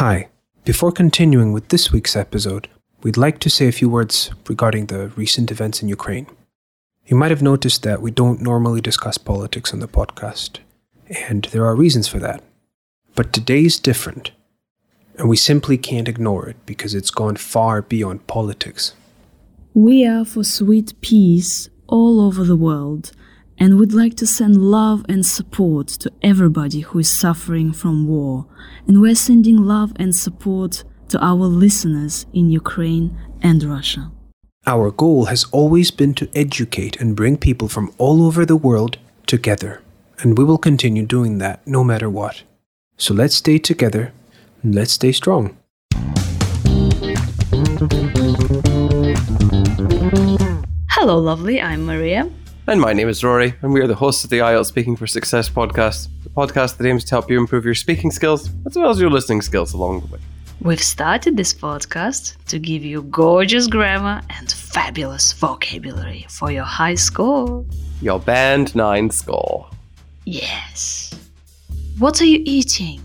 Hi. 0.00 0.30
Before 0.64 0.92
continuing 0.92 1.52
with 1.52 1.68
this 1.68 1.92
week's 1.92 2.16
episode, 2.16 2.68
we'd 3.02 3.18
like 3.18 3.38
to 3.40 3.50
say 3.50 3.68
a 3.68 3.78
few 3.80 3.90
words 3.90 4.30
regarding 4.48 4.86
the 4.86 5.08
recent 5.08 5.50
events 5.50 5.82
in 5.82 5.90
Ukraine. 5.90 6.26
You 7.04 7.18
might 7.18 7.30
have 7.30 7.42
noticed 7.42 7.82
that 7.82 8.00
we 8.00 8.10
don't 8.10 8.40
normally 8.40 8.80
discuss 8.80 9.18
politics 9.18 9.74
on 9.74 9.80
the 9.80 9.86
podcast, 9.86 10.60
and 11.28 11.44
there 11.52 11.66
are 11.66 11.76
reasons 11.76 12.08
for 12.08 12.18
that. 12.18 12.42
But 13.14 13.34
today's 13.34 13.78
different, 13.78 14.30
and 15.18 15.28
we 15.28 15.36
simply 15.36 15.76
can't 15.76 16.08
ignore 16.08 16.48
it 16.48 16.56
because 16.64 16.94
it's 16.94 17.10
gone 17.10 17.36
far 17.36 17.82
beyond 17.82 18.26
politics. 18.26 18.94
We 19.74 20.06
are 20.06 20.24
for 20.24 20.44
sweet 20.44 20.98
peace 21.02 21.68
all 21.88 22.22
over 22.22 22.42
the 22.44 22.56
world 22.56 23.12
and 23.60 23.78
would 23.78 23.92
like 23.92 24.16
to 24.16 24.26
send 24.26 24.56
love 24.56 25.04
and 25.08 25.24
support 25.24 25.86
to 25.86 26.10
everybody 26.22 26.80
who 26.80 26.98
is 26.98 27.10
suffering 27.10 27.72
from 27.72 28.08
war. 28.08 28.46
And 28.88 29.02
we're 29.02 29.14
sending 29.14 29.58
love 29.58 29.92
and 29.96 30.16
support 30.16 30.82
to 31.10 31.22
our 31.22 31.34
listeners 31.34 32.24
in 32.32 32.50
Ukraine 32.50 33.16
and 33.42 33.62
Russia. 33.62 34.10
Our 34.66 34.90
goal 34.90 35.26
has 35.26 35.44
always 35.52 35.90
been 35.90 36.14
to 36.14 36.28
educate 36.34 37.00
and 37.00 37.14
bring 37.14 37.36
people 37.36 37.68
from 37.68 37.92
all 37.98 38.22
over 38.22 38.46
the 38.46 38.56
world 38.56 38.96
together, 39.26 39.82
and 40.20 40.38
we 40.38 40.44
will 40.44 40.58
continue 40.58 41.04
doing 41.04 41.38
that 41.38 41.66
no 41.66 41.84
matter 41.84 42.08
what. 42.08 42.42
So 42.96 43.14
let's 43.14 43.36
stay 43.36 43.58
together 43.58 44.12
and 44.62 44.74
let's 44.74 44.92
stay 44.92 45.12
strong. 45.12 45.56
Hello, 50.90 51.18
lovely. 51.18 51.60
I'm 51.60 51.86
Maria. 51.86 52.30
And 52.70 52.80
my 52.80 52.92
name 52.92 53.08
is 53.08 53.24
Rory, 53.24 53.54
and 53.62 53.72
we 53.72 53.80
are 53.80 53.88
the 53.88 53.96
hosts 53.96 54.22
of 54.22 54.30
the 54.30 54.38
IELTS 54.38 54.66
Speaking 54.66 54.94
for 54.94 55.04
Success 55.04 55.50
podcast, 55.50 56.06
the 56.22 56.30
podcast 56.30 56.76
that 56.76 56.86
aims 56.86 57.04
to 57.06 57.10
help 57.10 57.28
you 57.28 57.36
improve 57.36 57.64
your 57.64 57.74
speaking 57.74 58.12
skills 58.12 58.48
as 58.64 58.76
well 58.76 58.90
as 58.90 59.00
your 59.00 59.10
listening 59.10 59.42
skills 59.42 59.74
along 59.74 60.02
the 60.02 60.06
way. 60.06 60.20
We've 60.60 60.80
started 60.80 61.36
this 61.36 61.52
podcast 61.52 62.36
to 62.46 62.60
give 62.60 62.84
you 62.84 63.02
gorgeous 63.02 63.66
grammar 63.66 64.22
and 64.30 64.52
fabulous 64.52 65.32
vocabulary 65.32 66.26
for 66.28 66.52
your 66.52 66.62
high 66.62 66.94
score. 66.94 67.64
Your 68.00 68.20
band 68.20 68.72
nine 68.76 69.10
score. 69.10 69.68
Yes. 70.24 71.12
What 71.98 72.22
are 72.22 72.26
you 72.26 72.40
eating? 72.44 73.02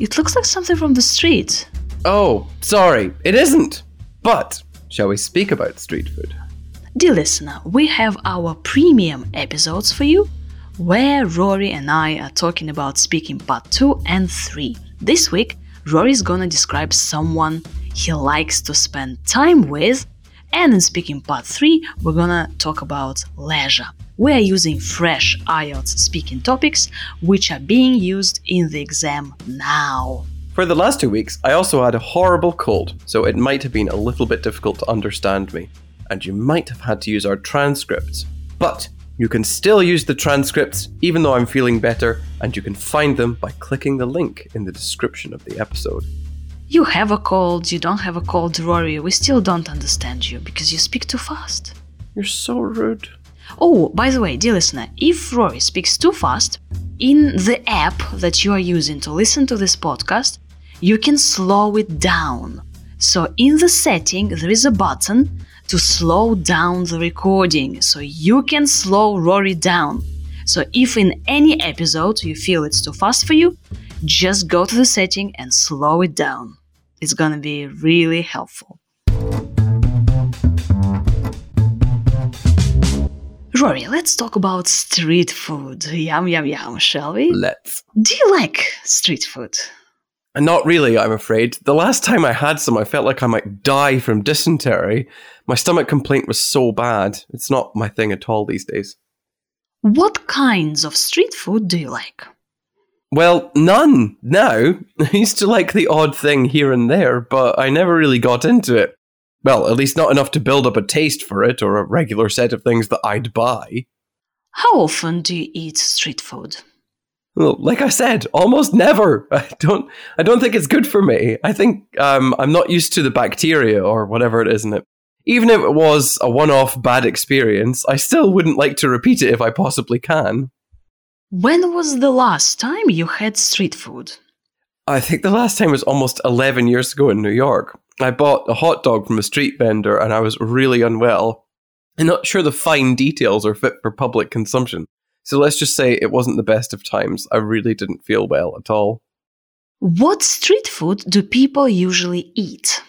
It 0.00 0.18
looks 0.18 0.34
like 0.34 0.44
something 0.44 0.74
from 0.74 0.94
the 0.94 1.02
street. 1.02 1.68
Oh, 2.04 2.48
sorry, 2.62 3.12
it 3.22 3.36
isn't. 3.36 3.84
But 4.22 4.60
shall 4.88 5.06
we 5.06 5.18
speak 5.18 5.52
about 5.52 5.78
street 5.78 6.08
food? 6.08 6.34
Dear 6.98 7.14
listener, 7.14 7.60
we 7.64 7.86
have 7.86 8.16
our 8.24 8.56
premium 8.56 9.30
episodes 9.32 9.92
for 9.92 10.02
you 10.02 10.28
where 10.78 11.26
Rory 11.26 11.70
and 11.70 11.88
I 11.88 12.18
are 12.18 12.30
talking 12.30 12.70
about 12.70 12.98
speaking 12.98 13.38
part 13.38 13.70
2 13.70 14.02
and 14.06 14.28
3. 14.28 14.74
This 15.00 15.30
week, 15.30 15.56
Rory 15.86 16.10
is 16.10 16.22
gonna 16.22 16.48
describe 16.48 16.92
someone 16.92 17.62
he 17.94 18.12
likes 18.12 18.60
to 18.62 18.74
spend 18.74 19.24
time 19.24 19.68
with, 19.68 20.08
and 20.52 20.74
in 20.74 20.80
speaking 20.80 21.20
part 21.20 21.46
3, 21.46 21.86
we're 22.02 22.14
gonna 22.14 22.50
talk 22.58 22.82
about 22.82 23.22
leisure. 23.36 23.86
We 24.16 24.32
are 24.32 24.40
using 24.40 24.80
fresh 24.80 25.38
IELTS 25.46 25.96
speaking 26.00 26.40
topics 26.40 26.90
which 27.20 27.52
are 27.52 27.60
being 27.60 27.94
used 27.94 28.40
in 28.46 28.70
the 28.70 28.80
exam 28.80 29.36
now. 29.46 30.26
For 30.52 30.66
the 30.66 30.74
last 30.74 30.98
two 30.98 31.10
weeks, 31.10 31.38
I 31.44 31.52
also 31.52 31.84
had 31.84 31.94
a 31.94 32.00
horrible 32.00 32.54
cold, 32.54 33.00
so 33.06 33.24
it 33.24 33.36
might 33.36 33.62
have 33.62 33.72
been 33.72 33.88
a 33.88 33.94
little 33.94 34.26
bit 34.26 34.42
difficult 34.42 34.80
to 34.80 34.90
understand 34.90 35.54
me 35.54 35.68
and 36.10 36.24
you 36.24 36.32
might 36.32 36.68
have 36.68 36.80
had 36.80 37.00
to 37.02 37.10
use 37.10 37.26
our 37.26 37.36
transcripts. 37.36 38.26
But 38.58 38.88
you 39.18 39.28
can 39.28 39.42
still 39.42 39.82
use 39.82 40.04
the 40.04 40.14
transcripts 40.14 40.88
even 41.00 41.22
though 41.22 41.34
I'm 41.34 41.46
feeling 41.46 41.80
better, 41.80 42.20
and 42.40 42.54
you 42.56 42.62
can 42.62 42.74
find 42.74 43.16
them 43.16 43.34
by 43.34 43.50
clicking 43.58 43.96
the 43.96 44.06
link 44.06 44.48
in 44.54 44.64
the 44.64 44.72
description 44.72 45.34
of 45.34 45.44
the 45.44 45.58
episode. 45.58 46.04
You 46.68 46.84
have 46.84 47.10
a 47.10 47.18
cold, 47.18 47.72
you 47.72 47.78
don't 47.78 47.98
have 47.98 48.16
a 48.16 48.20
cold, 48.20 48.58
Rory. 48.60 49.00
We 49.00 49.10
still 49.10 49.40
don't 49.40 49.70
understand 49.70 50.30
you 50.30 50.38
because 50.38 50.72
you 50.72 50.78
speak 50.78 51.06
too 51.06 51.18
fast. 51.18 51.74
You're 52.14 52.24
so 52.24 52.60
rude. 52.60 53.08
Oh, 53.58 53.88
by 53.88 54.10
the 54.10 54.20
way, 54.20 54.36
dear 54.36 54.52
listener, 54.52 54.88
if 54.98 55.32
Rory 55.32 55.60
speaks 55.60 55.96
too 55.96 56.12
fast, 56.12 56.58
in 56.98 57.36
the 57.36 57.62
app 57.66 57.98
that 58.12 58.44
you 58.44 58.52
are 58.52 58.58
using 58.58 59.00
to 59.00 59.12
listen 59.12 59.46
to 59.46 59.56
this 59.56 59.76
podcast, 59.76 60.38
you 60.80 60.98
can 60.98 61.16
slow 61.16 61.76
it 61.76 61.98
down. 61.98 62.62
So 62.98 63.32
in 63.36 63.56
the 63.56 63.68
setting, 63.68 64.28
there 64.28 64.50
is 64.50 64.64
a 64.64 64.70
button 64.70 65.40
to 65.68 65.78
slow 65.78 66.34
down 66.34 66.84
the 66.84 66.98
recording 66.98 67.82
so 67.82 68.00
you 68.00 68.42
can 68.42 68.66
slow 68.66 69.18
Rory 69.18 69.54
down. 69.54 70.02
So 70.46 70.64
if 70.72 70.96
in 70.96 71.22
any 71.28 71.60
episode 71.60 72.22
you 72.22 72.34
feel 72.34 72.64
it's 72.64 72.80
too 72.80 72.94
fast 72.94 73.26
for 73.26 73.34
you, 73.34 73.56
just 74.04 74.48
go 74.48 74.64
to 74.64 74.74
the 74.74 74.86
setting 74.86 75.36
and 75.36 75.52
slow 75.52 76.00
it 76.00 76.14
down. 76.14 76.56
It's 77.02 77.12
gonna 77.12 77.36
be 77.36 77.66
really 77.66 78.22
helpful. 78.22 78.78
Rory, 83.60 83.88
let's 83.88 84.16
talk 84.16 84.36
about 84.36 84.68
street 84.68 85.30
food. 85.30 85.84
Yum, 85.84 86.28
yum, 86.28 86.46
yum, 86.46 86.78
shall 86.78 87.12
we? 87.12 87.30
Let's. 87.30 87.82
Do 88.00 88.14
you 88.14 88.30
like 88.30 88.72
street 88.84 89.24
food? 89.24 89.54
Not 90.36 90.64
really, 90.64 90.96
I'm 90.96 91.12
afraid. 91.12 91.58
The 91.64 91.74
last 91.74 92.04
time 92.04 92.24
I 92.24 92.32
had 92.32 92.60
some, 92.60 92.78
I 92.78 92.84
felt 92.84 93.04
like 93.04 93.22
I 93.22 93.26
might 93.26 93.62
die 93.62 93.98
from 93.98 94.22
dysentery. 94.22 95.08
My 95.48 95.54
stomach 95.54 95.88
complaint 95.88 96.28
was 96.28 96.38
so 96.38 96.72
bad. 96.72 97.24
It's 97.30 97.50
not 97.50 97.74
my 97.74 97.88
thing 97.88 98.12
at 98.12 98.28
all 98.28 98.44
these 98.44 98.66
days. 98.66 98.96
What 99.80 100.26
kinds 100.26 100.84
of 100.84 100.94
street 100.94 101.32
food 101.32 101.68
do 101.68 101.78
you 101.78 101.88
like? 101.88 102.26
Well, 103.10 103.50
none 103.56 104.18
now. 104.20 104.74
I 105.00 105.10
used 105.10 105.38
to 105.38 105.46
like 105.46 105.72
the 105.72 105.86
odd 105.86 106.14
thing 106.14 106.44
here 106.44 106.70
and 106.70 106.90
there, 106.90 107.22
but 107.22 107.58
I 107.58 107.70
never 107.70 107.96
really 107.96 108.18
got 108.18 108.44
into 108.44 108.76
it. 108.76 108.94
Well, 109.42 109.68
at 109.68 109.76
least 109.76 109.96
not 109.96 110.10
enough 110.10 110.30
to 110.32 110.40
build 110.40 110.66
up 110.66 110.76
a 110.76 110.82
taste 110.82 111.24
for 111.24 111.42
it 111.42 111.62
or 111.62 111.78
a 111.78 111.84
regular 111.84 112.28
set 112.28 112.52
of 112.52 112.62
things 112.62 112.88
that 112.88 113.00
I'd 113.02 113.32
buy. 113.32 113.86
How 114.50 114.80
often 114.80 115.22
do 115.22 115.34
you 115.34 115.50
eat 115.54 115.78
street 115.78 116.20
food? 116.20 116.58
Well, 117.36 117.56
like 117.58 117.80
I 117.80 117.88
said, 117.88 118.26
almost 118.34 118.74
never. 118.74 119.26
I 119.32 119.48
don't. 119.60 119.90
I 120.18 120.24
don't 120.24 120.40
think 120.40 120.54
it's 120.54 120.66
good 120.66 120.86
for 120.86 121.00
me. 121.00 121.38
I 121.42 121.54
think 121.54 121.84
um, 121.98 122.34
I'm 122.38 122.52
not 122.52 122.68
used 122.68 122.92
to 122.94 123.02
the 123.02 123.10
bacteria 123.10 123.82
or 123.82 124.04
whatever 124.04 124.42
it 124.42 124.48
is 124.52 124.64
in 124.66 124.74
it 124.74 124.84
even 125.28 125.50
if 125.50 125.60
it 125.60 125.74
was 125.74 126.18
a 126.22 126.30
one 126.30 126.50
off 126.50 126.80
bad 126.80 127.04
experience, 127.04 127.84
I 127.86 127.96
still 127.96 128.32
wouldn't 128.32 128.56
like 128.56 128.76
to 128.78 128.88
repeat 128.88 129.20
it 129.20 129.32
if 129.32 129.42
I 129.42 129.50
possibly 129.50 129.98
can. 129.98 130.50
When 131.30 131.74
was 131.74 132.00
the 132.00 132.10
last 132.10 132.58
time 132.58 132.88
you 132.88 133.06
had 133.06 133.36
street 133.36 133.74
food? 133.74 134.16
I 134.86 135.00
think 135.00 135.20
the 135.22 135.30
last 135.30 135.58
time 135.58 135.70
was 135.70 135.82
almost 135.82 136.22
11 136.24 136.66
years 136.66 136.94
ago 136.94 137.10
in 137.10 137.20
New 137.20 137.30
York. 137.30 137.78
I 138.00 138.10
bought 138.10 138.48
a 138.48 138.54
hot 138.54 138.82
dog 138.82 139.06
from 139.06 139.18
a 139.18 139.22
street 139.22 139.58
vendor 139.58 139.98
and 139.98 140.14
I 140.14 140.20
was 140.20 140.40
really 140.40 140.80
unwell. 140.80 141.44
I'm 141.98 142.06
not 142.06 142.26
sure 142.26 142.40
the 142.40 142.50
fine 142.50 142.94
details 142.94 143.44
are 143.44 143.54
fit 143.54 143.74
for 143.82 143.90
public 143.90 144.30
consumption. 144.30 144.86
So 145.24 145.38
let's 145.38 145.58
just 145.58 145.76
say 145.76 145.92
it 146.00 146.10
wasn't 146.10 146.38
the 146.38 146.42
best 146.42 146.72
of 146.72 146.88
times. 146.88 147.28
I 147.30 147.36
really 147.36 147.74
didn't 147.74 148.02
feel 148.02 148.26
well 148.26 148.54
at 148.58 148.70
all. 148.70 149.02
What 149.80 150.22
street 150.22 150.66
food 150.66 151.04
do 151.06 151.22
people 151.22 151.68
usually 151.68 152.32
eat? 152.34 152.82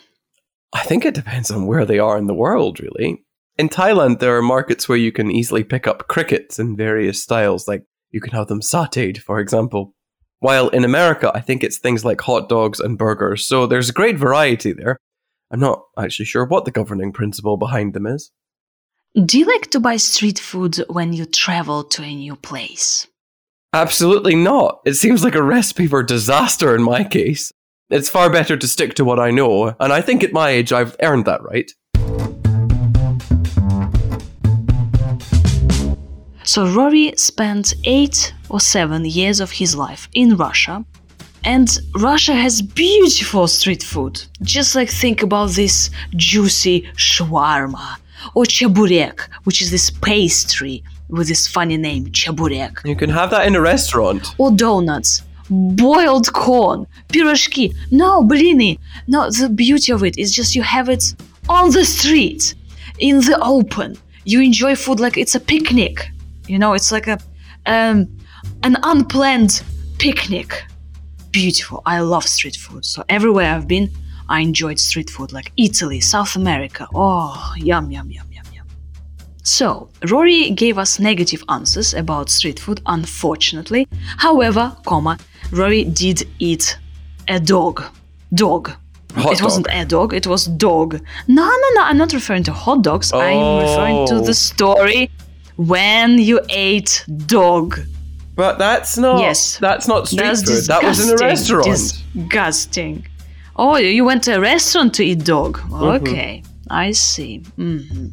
I 0.74 0.84
think 0.84 1.06
it 1.06 1.13
depends 1.13 1.50
on 1.50 1.66
where 1.66 1.85
they 1.85 2.00
are 2.00 2.18
in 2.18 2.28
the 2.28 2.34
world, 2.34 2.80
really. 2.80 3.24
In 3.57 3.69
Thailand, 3.69 4.19
there 4.19 4.38
are 4.38 4.41
markets 4.41 4.88
where 4.88 4.97
you 4.97 5.12
can 5.12 5.31
easily 5.31 5.63
pick 5.63 5.88
up 5.88 6.07
crickets 6.07 6.59
in 6.59 6.78
various 6.78 7.22
styles, 7.22 7.68
like 7.68 7.84
you 8.12 8.22
can 8.22 8.31
have 8.31 8.47
them 8.47 8.62
sauteed, 8.62 9.18
for 9.18 9.40
example. 9.40 9.94
While 10.40 10.69
in 10.69 10.85
America, 10.85 11.31
I 11.35 11.41
think 11.41 11.63
it's 11.63 11.78
things 11.78 12.06
like 12.06 12.22
hot 12.22 12.47
dogs 12.47 12.80
and 12.80 12.97
burgers, 12.97 13.46
so 13.46 13.68
there's 13.68 13.90
a 13.90 13.94
great 13.94 14.18
variety 14.18 14.72
there. 14.72 14.97
I'm 15.52 15.59
not 15.59 15.81
actually 15.97 16.25
sure 16.25 16.46
what 16.46 16.66
the 16.66 16.72
governing 16.72 17.12
principle 17.12 17.57
behind 17.57 17.94
them 17.94 18.06
is. 18.06 18.31
Do 19.25 19.40
you 19.40 19.46
like 19.46 19.72
to 19.72 19.80
buy 19.80 19.97
street 19.97 20.40
food 20.40 20.78
when 20.88 21.13
you 21.13 21.25
travel 21.25 21.84
to 21.84 22.03
a 22.03 22.16
new 22.16 22.36
place? 22.36 23.07
Absolutely 23.74 24.36
not. 24.36 24.80
It 24.86 24.94
seems 24.94 25.24
like 25.24 25.36
a 25.36 25.44
recipe 25.44 25.88
for 25.88 26.03
disaster 26.03 26.75
in 26.75 26.84
my 26.84 27.03
case. 27.03 27.51
It's 27.91 28.07
far 28.07 28.29
better 28.29 28.55
to 28.55 28.67
stick 28.67 28.94
to 28.95 29.03
what 29.03 29.19
I 29.19 29.31
know, 29.31 29.75
and 29.80 29.91
I 29.91 30.00
think 30.00 30.24
at 30.24 30.31
my 30.31 30.50
age 30.50 30.71
I've 30.71 30.95
earned 31.01 31.25
that 31.25 31.41
right. 31.41 31.71
So 36.44 36.68
Rory 36.68 37.13
spent 37.18 37.74
eight 37.86 38.31
or 38.47 38.59
seven 38.59 39.06
years 39.06 39.39
of 39.39 39.50
his 39.50 39.75
life 39.75 40.07
in 40.13 40.38
Russia, 40.38 40.86
and 41.44 41.68
Russia 41.95 42.36
has 42.36 42.62
beautiful 42.62 43.47
street 43.47 43.81
food. 43.81 44.24
Just 44.44 44.75
like 44.75 44.92
think 44.92 45.24
about 45.24 45.50
this 45.51 45.89
juicy 46.15 46.81
shawarma 46.95 47.95
or 48.35 48.44
chaburek, 48.44 49.21
which 49.45 49.63
is 49.63 49.71
this 49.71 49.89
pastry 49.89 50.83
with 51.07 51.27
this 51.27 51.47
funny 51.47 51.77
name, 51.77 52.06
chaburek. 52.12 52.85
You 52.85 52.95
can 52.95 53.09
have 53.09 53.31
that 53.31 53.47
in 53.47 53.56
a 53.56 53.62
restaurant. 53.62 54.35
Or 54.38 54.51
donuts 54.51 55.24
boiled 55.50 56.31
corn, 56.34 56.86
pirashki. 57.10 57.75
No, 57.92 58.24
blini. 58.24 58.80
No, 59.07 59.30
the 59.30 59.50
beauty 59.50 59.92
of 59.92 60.04
it 60.04 60.18
is 60.18 60.34
just 60.34 60.56
you 60.56 60.63
have 60.63 60.90
it 60.90 61.16
on 61.48 61.72
the 61.72 61.86
street, 61.86 62.56
in 63.00 63.18
the 63.18 63.40
open. 63.42 63.98
You 64.25 64.42
enjoy 64.42 64.75
food 64.75 65.00
like 65.00 65.18
it's 65.18 65.36
a 65.36 65.40
picnic. 65.40 66.10
You 66.48 66.60
know, 66.60 66.74
it's 66.74 66.92
like 66.92 67.07
a 67.07 67.18
um, 67.66 68.07
an 68.63 68.78
unplanned 68.84 69.63
picnic. 69.98 70.63
Beautiful. 71.31 71.81
I 71.86 72.00
love 72.00 72.25
street 72.25 72.56
food. 72.56 72.86
So 72.86 73.04
everywhere 73.10 73.54
I've 73.54 73.68
been, 73.68 73.92
I 74.28 74.42
enjoyed 74.42 74.80
street 74.80 75.10
food 75.10 75.31
like 75.31 75.52
Italy, 75.57 76.00
South 76.02 76.36
America. 76.36 76.88
Oh, 76.94 77.54
yum, 77.57 77.92
yum, 77.92 78.12
yum, 78.12 78.28
yum, 78.31 78.45
yum. 78.54 78.66
So, 79.44 79.90
Rory 80.07 80.52
gave 80.52 80.78
us 80.78 81.00
negative 81.00 81.44
answers 81.50 81.94
about 81.94 82.30
street 82.30 82.60
food, 82.60 82.81
unfortunately. 82.86 83.88
However, 84.18 84.75
comma, 84.86 85.18
Rory 85.51 85.84
did 85.86 86.28
eat 86.40 86.78
a 87.28 87.40
dog. 87.40 87.84
Dog. 88.34 88.72
Hot 89.16 89.34
it 89.34 89.42
wasn't 89.42 89.66
dog. 89.68 89.75
a 89.75 89.86
dog, 89.86 90.13
it 90.13 90.28
was 90.28 90.46
dog. 90.46 91.00
No, 91.28 91.44
no, 91.46 91.68
no, 91.75 91.81
I'm 91.84 91.98
not 91.98 92.13
referring 92.13 92.44
to 92.44 92.51
hot 92.51 92.84
dogs. 92.84 93.12
I'm 93.12 93.57
referring 93.63 94.07
to 94.07 94.16
Oh. 94.16 94.22
the 94.22 94.34
story 94.36 95.10
when 95.56 96.19
you 96.19 96.40
ate 96.50 97.04
dog. 97.25 97.80
But 98.36 98.57
that's 98.60 98.98
not. 98.98 99.19
Yes. 99.19 99.57
That's 99.57 99.88
not 99.88 100.07
street 100.07 100.22
That's 100.22 100.44
food. 100.44 100.63
That 100.68 100.84
was 100.84 101.00
in 101.06 101.13
a 101.13 101.18
restaurant. 101.18 101.66
Disgusting. 101.66 103.06
Oh, 103.56 103.75
you 103.75 104.06
went 104.06 104.24
to 104.24 104.36
a 104.36 104.40
restaurant 104.40 104.94
to 104.95 105.04
eat 105.04 105.25
dog. 105.25 105.57
Mm-hmm. 105.57 105.84
Okay, 106.07 106.44
I 106.69 106.92
see. 106.92 107.40
hmm 107.57 108.07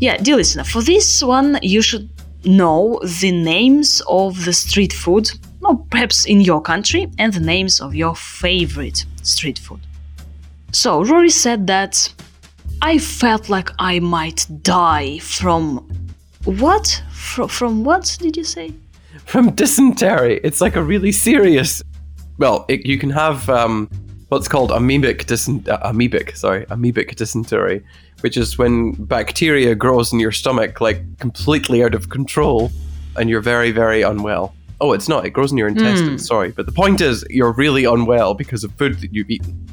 Yeah, 0.00 0.16
dear 0.16 0.36
listener, 0.36 0.64
for 0.64 0.82
this 0.82 1.22
one, 1.22 1.58
you 1.62 1.82
should 1.82 2.08
know 2.44 2.98
the 3.20 3.30
names 3.30 4.02
of 4.08 4.44
the 4.44 4.52
street 4.52 4.92
food, 4.92 5.30
or 5.68 5.76
perhaps 5.90 6.24
in 6.24 6.40
your 6.40 6.60
country, 6.60 7.08
and 7.18 7.32
the 7.32 7.40
names 7.40 7.80
of 7.80 7.94
your 7.94 8.16
favorite 8.16 9.04
street 9.22 9.58
food. 9.58 9.80
So, 10.72 11.04
Rory 11.04 11.30
said 11.30 11.66
that 11.66 12.12
I 12.82 12.98
felt 12.98 13.48
like 13.48 13.70
I 13.78 14.00
might 14.00 14.46
die 14.62 15.18
from. 15.18 15.86
What? 16.44 17.02
From, 17.12 17.48
from 17.48 17.84
what 17.84 18.16
did 18.20 18.36
you 18.36 18.44
say? 18.44 18.72
From 19.26 19.50
dysentery. 19.54 20.40
It's 20.42 20.60
like 20.60 20.76
a 20.76 20.82
really 20.82 21.12
serious. 21.12 21.82
Well, 22.38 22.64
it, 22.68 22.86
you 22.86 22.98
can 22.98 23.10
have 23.10 23.48
um, 23.50 23.90
what's 24.28 24.48
called 24.48 24.70
amoebic 24.70 25.24
dysen- 25.24 25.68
uh, 25.68 25.90
amoebic, 25.90 26.36
sorry, 26.36 26.64
amoebic 26.66 27.16
dysentery, 27.16 27.84
which 28.20 28.36
is 28.36 28.56
when 28.56 28.92
bacteria 28.92 29.74
grows 29.74 30.12
in 30.12 30.20
your 30.20 30.32
stomach 30.32 30.80
like 30.80 31.18
completely 31.18 31.82
out 31.82 31.94
of 31.94 32.08
control, 32.08 32.70
and 33.16 33.28
you're 33.28 33.42
very, 33.42 33.70
very 33.70 34.02
unwell. 34.02 34.54
Oh, 34.80 34.92
it's 34.92 35.08
not. 35.08 35.26
It 35.26 35.30
grows 35.30 35.50
in 35.52 35.58
your 35.58 35.68
intestines. 35.68 36.26
Sorry, 36.26 36.52
but 36.52 36.66
the 36.66 36.72
point 36.72 37.00
is, 37.00 37.24
you're 37.30 37.52
really 37.52 37.84
unwell 37.84 38.34
because 38.34 38.62
of 38.64 38.72
food 38.72 39.00
that 39.00 39.12
you've 39.12 39.30
eaten. 39.30 39.66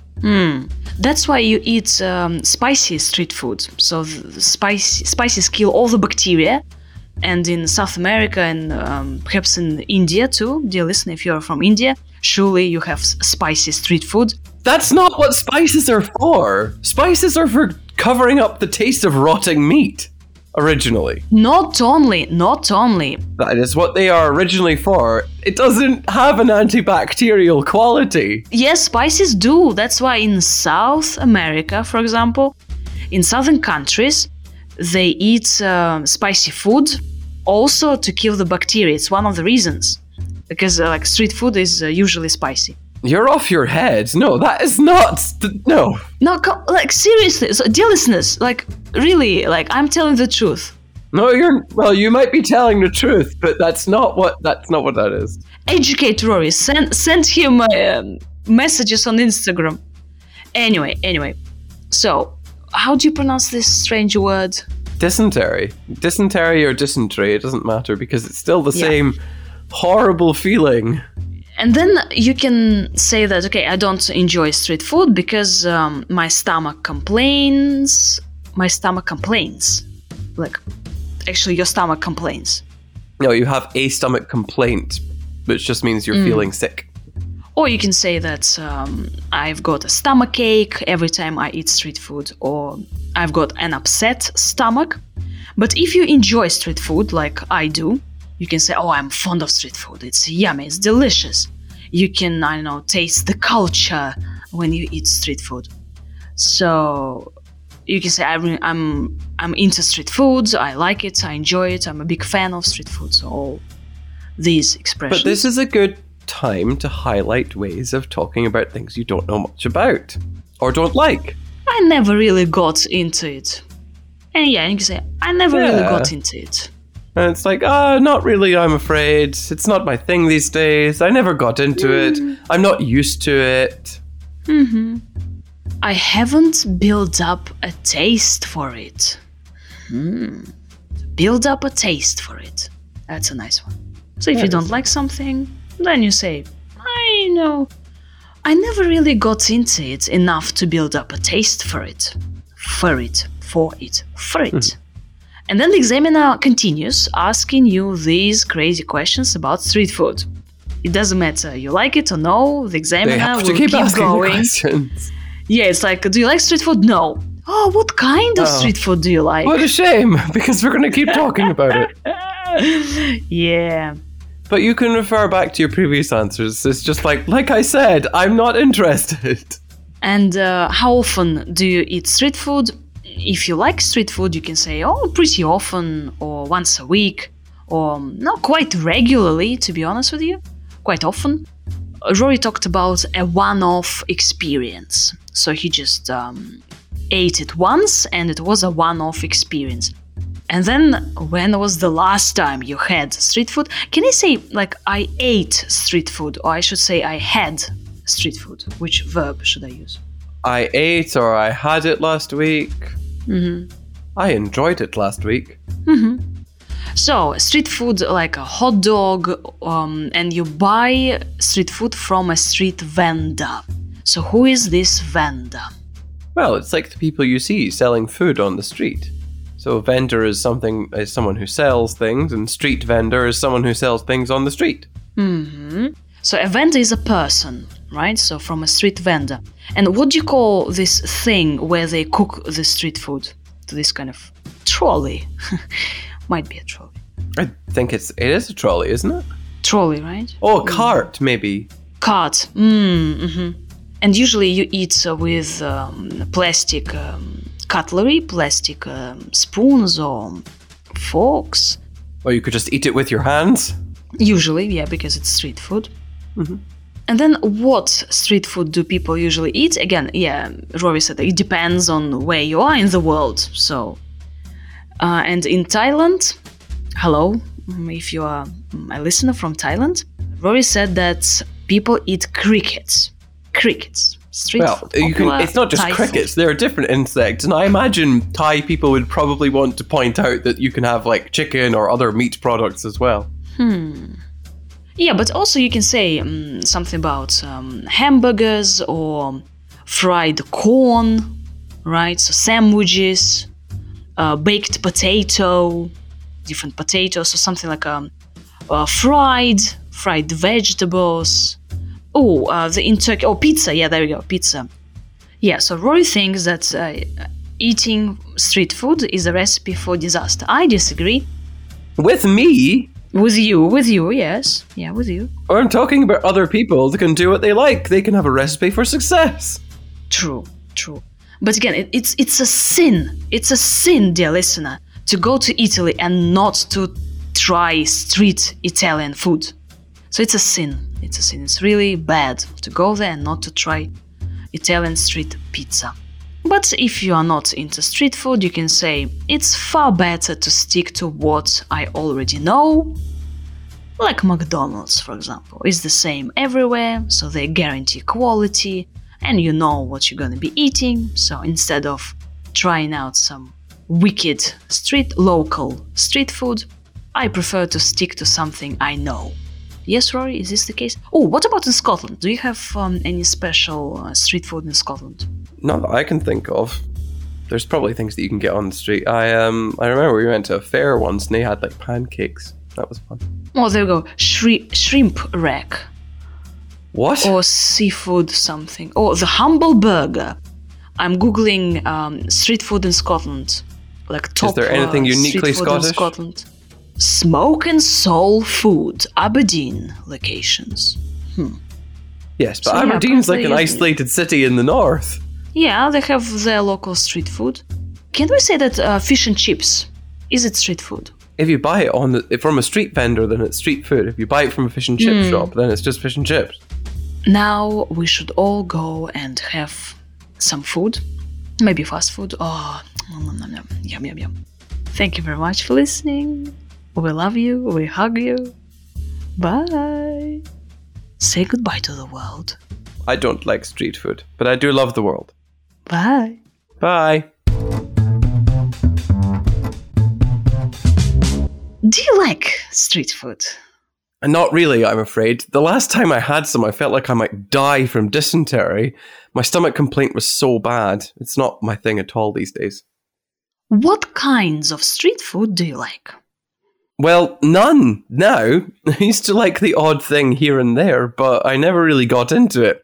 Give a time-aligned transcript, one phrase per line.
[1.00, 3.62] That's why you eat um, spicy street food.
[3.78, 6.63] So the spicy spices kill all the bacteria.
[7.24, 11.62] And in South America and um, perhaps in India too, dear listener, if you're from
[11.62, 14.34] India, surely you have spicy street food.
[14.63, 16.74] That's not what spices are for.
[16.81, 20.10] Spices are for covering up the taste of rotting meat.
[20.57, 23.18] Originally, Not only, not only.
[23.38, 25.25] that is what they are originally for.
[25.44, 28.46] It doesn't have an antibacterial quality.
[28.52, 29.74] Yes, spices do.
[29.74, 32.56] That's why in South America, for example,
[33.12, 34.30] in southern countries,
[34.94, 36.90] they eat um, spicy food
[37.46, 38.96] also to kill the bacteria.
[38.96, 40.00] It's one of the reasons.
[40.48, 42.78] Because uh, like street food is uh, usually spicy.
[43.06, 44.12] You're off your head.
[44.16, 45.22] No, that is not.
[45.66, 45.98] No.
[46.22, 50.75] No, like seriously, so, listeners, like really, like I'm telling the truth.
[51.13, 51.66] No, you're.
[51.75, 54.36] Well, you might be telling the truth, but that's not what.
[54.42, 55.40] That's not what that is.
[55.68, 56.52] Educate Rory.
[56.52, 58.18] Send send him um,
[58.48, 59.80] messages on Instagram.
[60.54, 61.34] Anyway, anyway.
[61.92, 62.38] So,
[62.74, 64.57] how do you pronounce this strange word?
[64.98, 68.88] Dysentery, dysentery or dysentery, it doesn't matter because it's still the Yeah.
[68.88, 69.13] same
[69.72, 71.02] horrible feeling.
[71.57, 76.28] And then you can say that okay, I don't enjoy street food because um, my
[76.28, 78.19] stomach complains.
[78.56, 79.84] My stomach complains.
[80.38, 80.57] Like,
[81.28, 82.63] actually, your stomach complains.
[83.22, 85.00] No, you have a stomach complaint,
[85.46, 86.88] which just means you're feeling sick.
[87.56, 91.69] Or you can say that um, I've got a stomach ache every time I eat
[91.69, 92.78] street food, or
[93.16, 95.00] I've got an upset stomach.
[95.57, 98.02] But if you enjoy street food like I do,
[98.37, 100.03] you can say, Oh, I'm fond of street food.
[100.03, 101.47] It's yummy, it's delicious.
[101.91, 104.13] You can, I don't know, taste the culture
[104.51, 105.67] when you eat street food.
[106.35, 107.31] So
[107.85, 111.87] you can say, I'm, I'm, I'm into street foods, I like it, I enjoy it,
[111.87, 113.13] I'm a big fan of street food.
[113.13, 113.59] So all
[114.37, 115.23] these expressions.
[115.23, 119.27] But this is a good time to highlight ways of talking about things you don't
[119.27, 120.17] know much about
[120.59, 121.35] or don't like.
[121.67, 123.61] I never really got into it.
[124.33, 126.69] And yeah, you can say, I never really got into it.
[127.15, 129.38] And it's like, ah, not really, I'm afraid.
[129.50, 131.01] It's not my thing these days.
[131.01, 132.19] I never got into it.
[132.50, 134.01] I'm not used to it.
[135.81, 139.18] I haven't built up a taste for it.
[139.87, 140.42] Hmm.
[141.16, 142.69] Build up a taste for it.
[143.07, 143.75] That's a nice one.
[144.19, 145.47] So if you don't like something,
[145.78, 146.44] then you say,
[146.78, 147.68] I know.
[148.44, 152.16] I never really got into it enough to build up a taste for it.
[152.56, 153.28] For it.
[153.42, 154.04] For it.
[154.16, 154.78] For it.
[155.49, 160.23] And then the examiner continues asking you these crazy questions about street food.
[160.83, 164.31] It doesn't matter you like it or no, the examiner will keep, keep asking going.
[164.31, 165.11] questions.
[165.47, 166.83] Yeah, it's like, do you like street food?
[166.83, 167.19] No.
[167.45, 168.57] Oh, what kind of Oh.
[168.59, 169.45] street food do you like?
[169.45, 173.23] What a shame, because we're going to keep talking about it.
[173.30, 173.94] yeah.
[174.49, 176.66] But you can refer back to your previous answers.
[176.66, 179.44] It's just like, like I said, I'm not interested.
[180.02, 182.71] And uh, how often do you eat street food?
[183.18, 187.31] If you like street food, you can say, oh, pretty often, or once a week,
[187.68, 190.42] or not quite regularly, to be honest with you,
[190.84, 191.45] quite often.
[192.02, 195.16] Uh, Rory talked about a one off experience.
[195.31, 196.62] So he just um,
[197.12, 199.94] ate it once, and it was a one off experience.
[200.50, 200.94] And then,
[201.30, 203.69] when was the last time you had street food?
[203.92, 207.64] Can I say, like, I ate street food, or I should say, I had
[208.06, 208.64] street food?
[208.78, 210.00] Which verb should I use?
[210.44, 212.72] I ate or I had it last week.
[213.27, 213.71] Mm-hmm.
[214.17, 215.59] I enjoyed it last week.
[216.95, 219.29] So, street food like a hot dog,
[219.61, 223.61] um, and you buy street food from a street vendor.
[224.05, 225.63] So, who is this vendor?
[226.35, 229.11] Well, it's like the people you see selling food on the street.
[229.65, 233.63] So a vendor is something is someone who sells things, and street vendor is someone
[233.63, 234.85] who sells things on the street.
[235.15, 235.87] hmm
[236.25, 238.17] So, a vendor is a person, right?
[238.17, 239.39] So, from a street vendor.
[239.75, 243.31] And what do you call this thing where they cook the street food?
[243.67, 244.31] To this kind of
[244.65, 245.27] trolley.
[246.27, 246.94] Might be a trolley.
[247.37, 249.23] I think it's it is a trolley, isn't it?
[249.61, 250.35] Trolley, right?
[250.41, 251.67] Oh, a cart maybe.
[251.99, 252.47] Cart.
[252.55, 253.51] Mm, hmm
[254.01, 260.41] And usually you eat uh, with um, plastic um, cutlery, plastic um, spoons or
[260.95, 261.77] forks.
[262.23, 263.75] Or you could just eat it with your hands.
[264.17, 265.89] Usually, yeah, because it's street food.
[267.07, 269.77] And then what street food do people usually eat?
[269.77, 270.49] Again, yeah,
[270.81, 273.39] Rory said it depends on where you are in the world.
[273.54, 273.97] So,
[274.99, 276.35] uh, and in Thailand,
[276.97, 277.35] hello,
[277.68, 278.47] mm, if you are
[278.92, 280.04] a listener from Thailand,
[280.39, 283.11] Rory said that people eat crickets.
[283.54, 284.18] Crickets.
[284.31, 285.15] Street Well, food.
[285.15, 285.42] can.
[285.42, 286.33] It's not just Thai crickets.
[286.33, 286.42] food.
[286.42, 290.44] There are different insects, and I imagine Thai people would probably want to point out
[290.44, 293.30] that you can have like chicken or other meat products as well.
[294.97, 299.42] Yeah, but also you can say um, something about um, hamburgers or
[299.85, 301.44] fried corn,
[301.83, 302.19] right?
[302.19, 303.47] So sandwiches,
[304.18, 305.90] uh, baked potato,
[306.45, 308.09] different potatoes, or something like um,
[308.69, 309.59] uh, fried,
[309.92, 311.57] fried vegetables.
[312.14, 313.75] Oh, uh, the in Turkey, oh pizza.
[313.75, 314.69] Yeah, there we go, pizza.
[315.42, 316.94] Yeah, so Rory thinks that uh,
[317.59, 320.45] eating street food is a recipe for disaster.
[320.47, 321.28] I disagree.
[321.97, 324.66] With me, With you, with you, yes.
[324.76, 325.30] Yeah, with you.
[325.50, 327.88] I'm talking about other people that can do what they like.
[327.88, 329.62] They can have a recipe for success.
[330.10, 330.44] True,
[330.76, 331.02] true.
[331.42, 333.24] But again, it, it's it's a sin.
[333.31, 336.94] It's a sin, dear listener, to go to Italy and not to
[337.34, 339.54] try street Italian food.
[340.10, 340.78] So it's a sin.
[341.02, 341.42] It's a sin.
[341.44, 343.90] It's really bad to go there and not to try
[344.52, 345.94] Italian street pizza.
[346.47, 350.52] But if you are not into street food, you can say it's far better to
[350.52, 352.95] stick to what I already know.
[353.97, 358.87] Like McDonald's, for example, is the same everywhere, so they guarantee quality
[359.21, 361.09] and you know what you're gonna be eating.
[361.16, 362.14] So instead of
[362.54, 363.52] trying out some
[363.87, 366.64] wicked street local street food,
[367.16, 369.31] I prefer to stick to something I know.
[369.85, 370.97] Yes, Rory, is this the case?
[371.11, 372.19] Oh, what about in Scotland?
[372.19, 375.28] Do you have um, any special uh, street food in Scotland?
[375.66, 376.80] Not that I can think of.
[377.50, 379.07] There's probably things that you can get on the street.
[379.07, 382.54] I um I remember we went to a fair once and they had like pancakes.
[382.76, 383.19] That was fun.
[383.56, 384.06] Oh, there we go.
[384.18, 385.80] Shri- shrimp rack
[386.92, 387.26] What?
[387.26, 388.92] or seafood something.
[388.95, 390.38] Oh, the humble burger.
[391.00, 393.64] I'm googling um, street food in Scotland.
[394.07, 394.50] Like top.
[394.50, 395.95] Is there anything uh, uniquely street food in Scottish?
[395.95, 396.45] Scotland.
[396.98, 400.98] Smoke and Soul Food, Aberdeen locations.
[401.36, 401.56] Hmm.
[402.40, 405.19] yes, but So, yeah, Aberdeen's like an isolated city in the north.
[405.56, 407.62] Yeah, they have their local street food.
[408.12, 409.88] Can we say that uh, fish and chips
[410.30, 411.09] is it street food?
[411.38, 414.07] If you buy it on the, from a street vendor, then it's street food.
[414.07, 415.30] If you buy it from a fish and chip Hmm.
[415.30, 416.59] shop, then it's just fish and chips.
[417.28, 419.95] Now we should all go and have
[420.40, 421.00] some food,
[421.62, 422.35] maybe fast food.
[422.40, 422.81] Oh,
[423.12, 423.68] nom, nom, nom.
[423.81, 424.45] yum yum yum.
[424.97, 426.54] Thank you very much for listening.
[426.95, 427.64] We love you.
[427.64, 428.54] We hug you.
[429.38, 430.42] Bye.
[431.19, 432.57] Say goodbye to the world.
[433.07, 435.33] I don't like street food, but I do love the world.
[435.85, 436.39] Bye.
[436.80, 437.25] Bye.
[441.87, 443.44] Do you like street food?
[444.21, 445.45] Uh, not really, I'm afraid.
[445.51, 448.95] The last time I had some, I felt like I might die from dysentery.
[449.33, 451.11] My stomach complaint was so bad.
[451.18, 452.83] It's not my thing at all these days.
[453.68, 456.11] What kinds of street food do you like?
[456.97, 458.65] Well, none now.
[458.87, 462.31] I used to like the odd thing here and there, but I never really got
[462.31, 462.81] into it.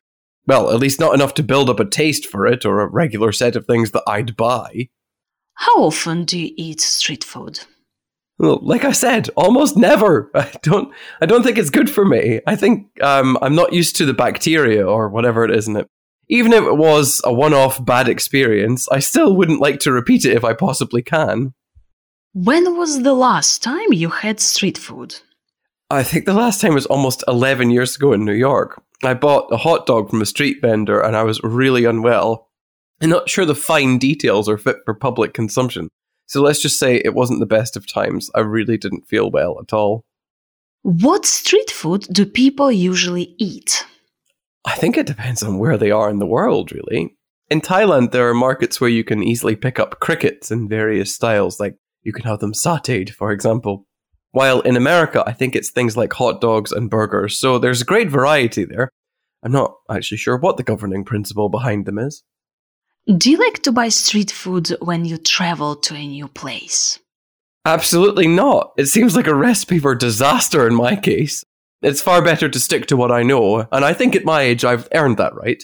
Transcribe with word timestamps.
Well, 0.51 0.69
at 0.69 0.81
least 0.81 0.99
not 0.99 1.13
enough 1.13 1.33
to 1.35 1.43
build 1.43 1.69
up 1.69 1.79
a 1.79 1.85
taste 1.85 2.27
for 2.27 2.45
it 2.45 2.65
or 2.65 2.81
a 2.81 2.85
regular 2.85 3.31
set 3.31 3.55
of 3.55 3.65
things 3.65 3.91
that 3.91 4.03
I'd 4.05 4.35
buy. 4.35 4.89
How 5.53 5.83
often 5.83 6.25
do 6.25 6.37
you 6.37 6.53
eat 6.57 6.81
street 6.81 7.23
food? 7.23 7.61
Well, 8.37 8.59
like 8.61 8.83
I 8.83 8.91
said, 8.91 9.29
almost 9.37 9.77
never. 9.77 10.29
I 10.35 10.51
don't. 10.61 10.93
I 11.21 11.25
don't 11.25 11.43
think 11.43 11.57
it's 11.57 11.69
good 11.69 11.89
for 11.89 12.03
me. 12.03 12.41
I 12.45 12.57
think 12.57 12.89
um, 13.01 13.37
I'm 13.41 13.55
not 13.55 13.71
used 13.71 13.95
to 13.95 14.05
the 14.05 14.13
bacteria 14.13 14.85
or 14.85 15.07
whatever 15.07 15.45
it 15.45 15.55
is 15.55 15.69
in 15.69 15.77
it. 15.77 15.87
Even 16.27 16.51
if 16.51 16.65
it 16.65 16.75
was 16.75 17.21
a 17.23 17.31
one-off 17.31 17.85
bad 17.85 18.09
experience, 18.09 18.89
I 18.91 18.99
still 18.99 19.33
wouldn't 19.37 19.61
like 19.61 19.79
to 19.81 19.93
repeat 19.93 20.25
it 20.25 20.35
if 20.35 20.43
I 20.43 20.51
possibly 20.51 21.01
can. 21.01 21.53
When 22.33 22.75
was 22.75 23.03
the 23.03 23.13
last 23.13 23.63
time 23.63 23.93
you 23.93 24.09
had 24.09 24.41
street 24.41 24.77
food? 24.77 25.15
I 25.89 26.03
think 26.03 26.25
the 26.25 26.33
last 26.33 26.59
time 26.59 26.73
was 26.73 26.87
almost 26.87 27.23
11 27.25 27.69
years 27.69 27.95
ago 27.95 28.11
in 28.11 28.25
New 28.25 28.33
York. 28.33 28.83
I 29.03 29.13
bought 29.13 29.51
a 29.51 29.57
hot 29.57 29.85
dog 29.85 30.09
from 30.09 30.21
a 30.21 30.25
street 30.25 30.61
vendor 30.61 31.01
and 31.01 31.15
I 31.15 31.23
was 31.23 31.41
really 31.43 31.85
unwell. 31.85 32.47
I'm 33.01 33.09
not 33.09 33.29
sure 33.29 33.45
the 33.45 33.55
fine 33.55 33.97
details 33.97 34.47
are 34.47 34.57
fit 34.57 34.77
for 34.85 34.93
public 34.93 35.33
consumption. 35.33 35.89
So 36.27 36.41
let's 36.41 36.61
just 36.61 36.79
say 36.79 36.95
it 36.97 37.15
wasn't 37.15 37.39
the 37.39 37.45
best 37.45 37.75
of 37.75 37.91
times. 37.91 38.29
I 38.35 38.41
really 38.41 38.77
didn't 38.77 39.07
feel 39.07 39.31
well 39.31 39.57
at 39.59 39.73
all. 39.73 40.05
What 40.83 41.25
street 41.25 41.69
food 41.69 42.07
do 42.11 42.25
people 42.25 42.71
usually 42.71 43.35
eat? 43.37 43.85
I 44.65 44.75
think 44.75 44.97
it 44.97 45.07
depends 45.07 45.41
on 45.41 45.57
where 45.57 45.77
they 45.77 45.91
are 45.91 46.09
in 46.09 46.19
the 46.19 46.25
world, 46.25 46.71
really. 46.71 47.17
In 47.49 47.61
Thailand, 47.61 48.11
there 48.11 48.29
are 48.29 48.33
markets 48.33 48.79
where 48.79 48.89
you 48.89 49.03
can 49.03 49.23
easily 49.23 49.55
pick 49.55 49.79
up 49.79 49.99
crickets 49.99 50.51
in 50.51 50.69
various 50.69 51.13
styles, 51.13 51.59
like 51.59 51.75
you 52.03 52.13
can 52.13 52.23
have 52.23 52.39
them 52.39 52.53
sauteed, 52.53 53.09
for 53.09 53.31
example. 53.31 53.85
While 54.31 54.61
in 54.61 54.77
America, 54.77 55.23
I 55.25 55.33
think 55.33 55.55
it's 55.55 55.69
things 55.69 55.97
like 55.97 56.13
hot 56.13 56.39
dogs 56.39 56.71
and 56.71 56.89
burgers. 56.89 57.37
So 57.37 57.59
there's 57.59 57.81
a 57.81 57.85
great 57.85 58.09
variety 58.09 58.63
there. 58.63 58.89
I'm 59.43 59.51
not 59.51 59.75
actually 59.89 60.17
sure 60.17 60.37
what 60.37 60.57
the 60.57 60.63
governing 60.63 61.03
principle 61.03 61.49
behind 61.49 61.85
them 61.85 61.97
is. 61.97 62.23
Do 63.17 63.31
you 63.31 63.37
like 63.37 63.63
to 63.63 63.71
buy 63.71 63.89
street 63.89 64.31
food 64.31 64.75
when 64.79 65.05
you 65.05 65.17
travel 65.17 65.75
to 65.77 65.95
a 65.95 66.07
new 66.07 66.27
place? 66.27 66.99
Absolutely 67.65 68.27
not. 68.27 68.73
It 68.77 68.87
seems 68.87 69.15
like 69.15 69.27
a 69.27 69.35
recipe 69.35 69.79
for 69.79 69.95
disaster 69.95 70.67
in 70.67 70.75
my 70.75 70.95
case. 70.95 71.43
It's 71.81 72.01
far 72.01 72.21
better 72.21 72.47
to 72.47 72.59
stick 72.59 72.85
to 72.87 72.97
what 72.97 73.11
I 73.11 73.23
know, 73.23 73.67
and 73.71 73.83
I 73.83 73.93
think 73.93 74.15
at 74.15 74.23
my 74.23 74.41
age 74.41 74.63
I've 74.63 74.87
earned 74.93 75.17
that 75.17 75.33
right. 75.35 75.63